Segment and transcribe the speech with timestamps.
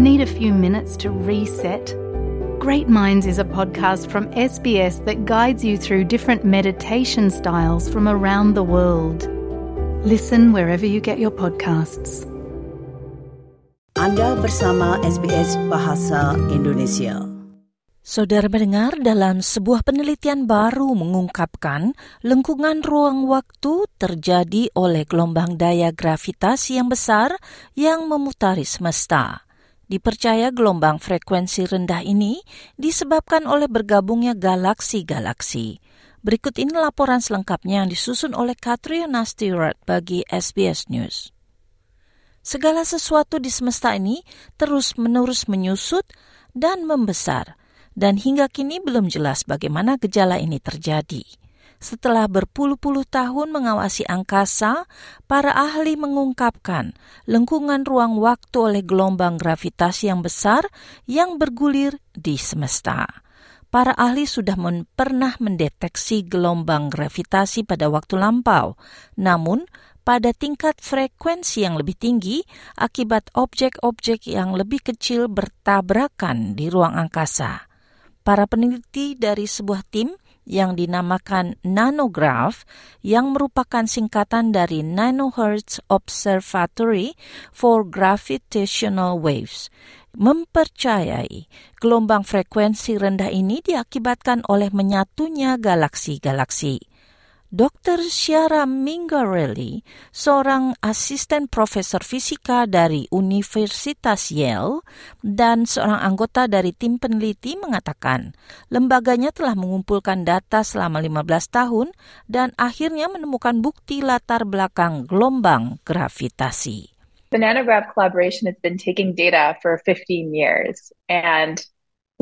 [0.00, 1.92] Need a few minutes to reset?
[2.56, 8.08] Great Minds is a podcast from SBS that guides you through different meditation styles from
[8.08, 9.28] around the world.
[10.00, 12.24] Listen wherever you get your podcasts.
[13.92, 17.20] Anda bersama SBS Bahasa Indonesia.
[18.00, 21.92] Saudara mendengar dalam sebuah penelitian baru mengungkapkan
[22.24, 27.36] lengkungan ruang waktu terjadi oleh gelombang daya gravitasi yang besar
[27.76, 29.49] yang memutari semesta.
[29.90, 32.38] Dipercaya gelombang frekuensi rendah ini
[32.78, 35.82] disebabkan oleh bergabungnya galaksi-galaksi.
[36.22, 41.34] Berikut ini laporan selengkapnya yang disusun oleh Katriana Stewart bagi SBS News.
[42.38, 44.22] Segala sesuatu di semesta ini
[44.54, 46.06] terus-menerus menyusut
[46.54, 47.58] dan membesar,
[47.98, 51.26] dan hingga kini belum jelas bagaimana gejala ini terjadi.
[51.80, 54.84] Setelah berpuluh-puluh tahun mengawasi angkasa,
[55.24, 56.92] para ahli mengungkapkan
[57.24, 60.68] lengkungan ruang waktu oleh gelombang gravitasi yang besar
[61.08, 63.08] yang bergulir di semesta.
[63.72, 68.76] Para ahli sudah men pernah mendeteksi gelombang gravitasi pada waktu lampau,
[69.16, 69.64] namun
[70.04, 72.44] pada tingkat frekuensi yang lebih tinggi
[72.76, 77.70] akibat objek-objek yang lebih kecil bertabrakan di ruang angkasa.
[78.20, 80.12] Para peneliti dari sebuah tim
[80.50, 82.66] yang dinamakan nanograph
[83.06, 87.14] yang merupakan singkatan dari Nanohertz Observatory
[87.54, 89.70] for Gravitational Waves
[90.10, 91.46] mempercayai
[91.78, 96.89] gelombang frekuensi rendah ini diakibatkan oleh menyatunya galaksi-galaksi.
[97.50, 97.98] Dr.
[98.06, 99.82] Ciara Mingarelli,
[100.14, 104.86] seorang asisten profesor fisika dari Universitas Yale
[105.18, 108.38] dan seorang anggota dari tim peneliti mengatakan,
[108.70, 111.90] lembaganya telah mengumpulkan data selama 15 tahun
[112.30, 116.94] dan akhirnya menemukan bukti latar belakang gelombang gravitasi.
[117.34, 121.58] The Nanograph collaboration has been taking data for 15 years and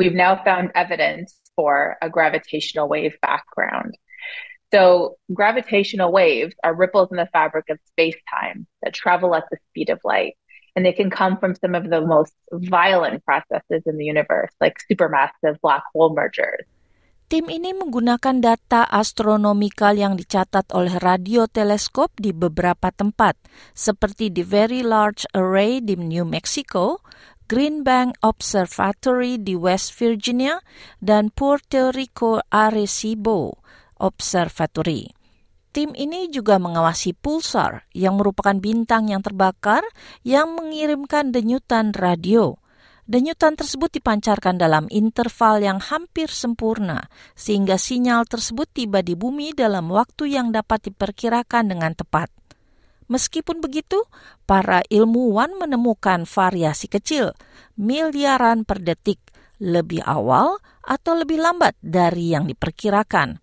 [0.00, 3.92] we've now found evidence for a gravitational wave background.
[4.72, 9.56] So, gravitational waves are ripples in the fabric of space time that travel at the
[9.70, 10.36] speed of light.
[10.76, 14.78] And they can come from some of the most violent processes in the universe, like
[14.86, 16.68] supermassive black hole mergers.
[17.28, 23.36] Tim ini menggunakan data astronomikal yang dicatat oleh radioteleskop di beberapa tempat,
[23.76, 27.04] seperti di Very Large Array di New Mexico,
[27.44, 30.62] Green Bank Observatory di West Virginia,
[31.04, 33.57] dan Puerto Rico Arecibo.
[33.98, 35.10] Observatory.
[35.68, 39.84] Tim ini juga mengawasi pulsar yang merupakan bintang yang terbakar
[40.24, 42.56] yang mengirimkan denyutan radio.
[43.08, 49.88] Denyutan tersebut dipancarkan dalam interval yang hampir sempurna, sehingga sinyal tersebut tiba di bumi dalam
[49.88, 52.28] waktu yang dapat diperkirakan dengan tepat.
[53.08, 54.04] Meskipun begitu,
[54.44, 57.32] para ilmuwan menemukan variasi kecil,
[57.80, 59.24] miliaran per detik,
[59.56, 63.40] lebih awal atau lebih lambat dari yang diperkirakan.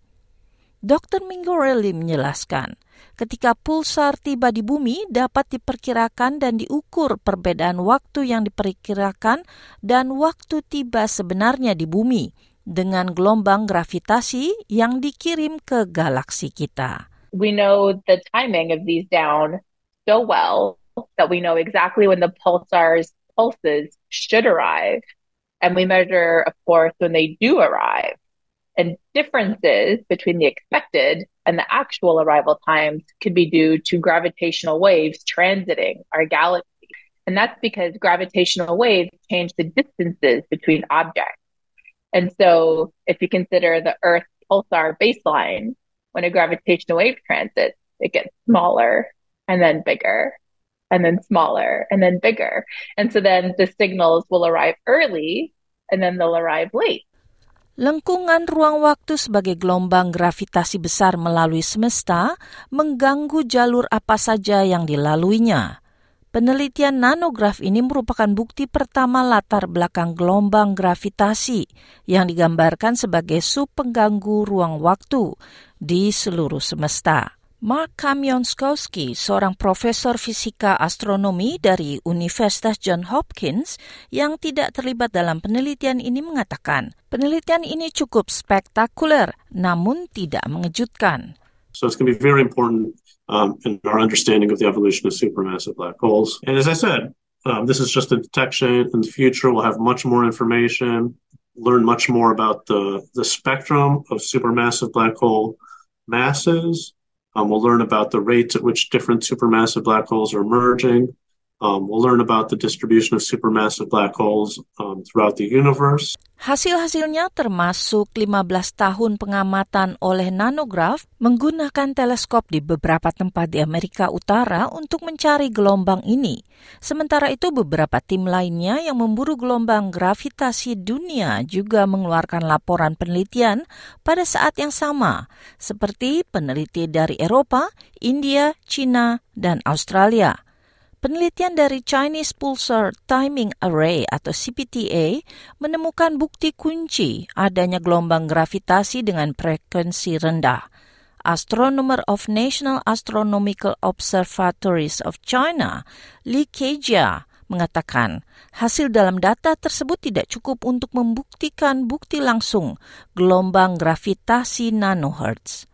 [0.86, 1.26] Dr.
[1.26, 2.78] Mingorelli menjelaskan,
[3.18, 9.42] ketika pulsar tiba di bumi dapat diperkirakan dan diukur perbedaan waktu yang diperkirakan
[9.82, 12.30] dan waktu tiba sebenarnya di bumi
[12.62, 17.10] dengan gelombang gravitasi yang dikirim ke galaksi kita.
[17.34, 19.66] We know the timing of these down
[20.06, 20.78] so well
[21.18, 25.02] that we know exactly when the pulsar's pulses should arrive.
[25.66, 28.22] And we measure, of course, when they do arrive.
[28.78, 34.80] And differences between the expected and the actual arrival times could be due to gravitational
[34.80, 36.68] waves transiting our galaxy.
[37.28, 41.42] And that's because gravitational waves change the distances between objects.
[42.14, 45.76] And so if you consider the Earth pulsar baseline,
[46.12, 49.08] when a gravitational wave transits, it gets smaller
[49.48, 50.34] and then bigger
[50.92, 52.66] and then smaller and then bigger.
[52.96, 55.54] And so then the signals will arrive early
[55.92, 57.04] and then they'll arrive late.
[57.76, 62.40] Lengkungan ruang waktu sebagai gelombang gravitasi besar melalui semesta
[62.72, 65.84] mengganggu jalur apa saja yang dilaluinya.
[66.32, 71.68] Penelitian nanograf ini merupakan bukti pertama latar belakang gelombang gravitasi
[72.08, 75.36] yang digambarkan sebagai sub pengganggu ruang waktu
[75.76, 77.36] di seluruh semesta.
[77.64, 83.80] Mark Kamionskowski, seorang profesor fisika astronomi dari Universitas John Hopkins
[84.12, 91.40] yang tidak terlibat dalam penelitian ini mengatakan, penelitian ini cukup spektakuler namun tidak mengejutkan.
[91.72, 93.00] So it's going to be very important
[93.32, 96.44] um, in our understanding of the evolution of supermassive black holes.
[96.44, 97.16] And as I said,
[97.48, 98.92] um, this is just a detection.
[98.92, 101.16] In the future, we'll have much more information,
[101.56, 105.56] learn much more about the, the spectrum of supermassive black hole
[106.08, 106.95] masses,
[107.36, 111.16] Um, we'll learn about the rates at which different supermassive black holes are emerging.
[111.64, 116.20] Um, we'll learn about the distribution of supermassive black holes um, throughout the universe.
[116.36, 124.68] Hasil-hasilnya termasuk 15 tahun pengamatan oleh nanograf menggunakan teleskop di beberapa tempat di Amerika Utara
[124.68, 126.44] untuk mencari gelombang ini.
[126.84, 133.64] Sementara itu beberapa tim lainnya yang memburu gelombang gravitasi dunia juga mengeluarkan laporan penelitian
[134.04, 137.72] pada saat yang sama, seperti peneliti dari Eropa,
[138.04, 140.46] India, China, dan Australia.
[141.06, 145.22] Penelitian dari Chinese Pulsar Timing Array atau CPTA
[145.62, 150.66] menemukan bukti kunci adanya gelombang gravitasi dengan frekuensi rendah.
[151.22, 155.86] Astronomer of National Astronomical Observatories of China,
[156.26, 158.26] Li Kejia, mengatakan
[158.58, 162.82] hasil dalam data tersebut tidak cukup untuk membuktikan bukti langsung
[163.14, 165.70] gelombang gravitasi nanohertz.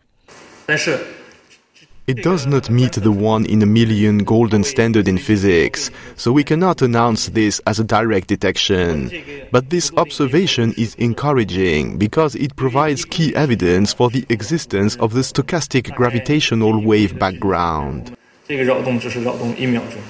[2.10, 6.44] It does not meet the one in a million golden standard in physics, so we
[6.44, 9.10] cannot announce this as a direct detection.
[9.50, 15.22] But this observation is encouraging because it provides key evidence for the existence of the
[15.22, 18.12] stochastic gravitational wave background.
[18.46, 20.00] 这个扰动只是扰动一秒钟。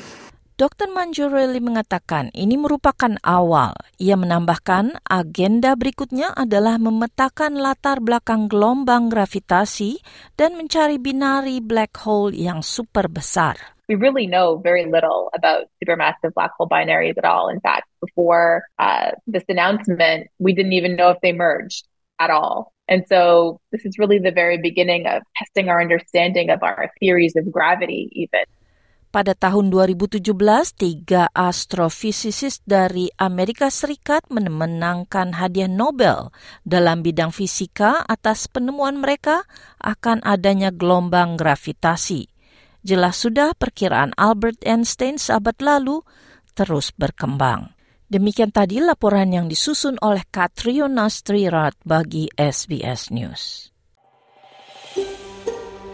[0.61, 0.93] Dr.
[0.93, 3.73] Manjureli mengatakan ini merupakan awal.
[3.97, 10.05] Ia menambahkan agenda berikutnya adalah memetakan latar belakang gelombang gravitasi
[10.37, 13.57] dan mencari binari black hole yang super besar.
[13.89, 17.49] we really know very little about supermassive black hole binaries at all.
[17.49, 21.89] In fact, before uh, this announcement, we didn't even know if they merged
[22.21, 22.71] at all.
[22.87, 27.33] And so this is really the very beginning of testing our understanding of our theories
[27.35, 28.45] of gravity, even.
[29.11, 30.23] Pada tahun 2017,
[30.71, 36.31] tiga astrofisikis dari Amerika Serikat memenangkan hadiah Nobel
[36.63, 39.43] dalam bidang fisika atas penemuan mereka
[39.83, 42.31] akan adanya gelombang gravitasi.
[42.87, 45.99] Jelas sudah perkiraan Albert Einstein sahabat lalu
[46.55, 47.75] terus berkembang.
[48.07, 53.70] Demikian tadi laporan yang disusun oleh Katriona Strirat bagi SBS News.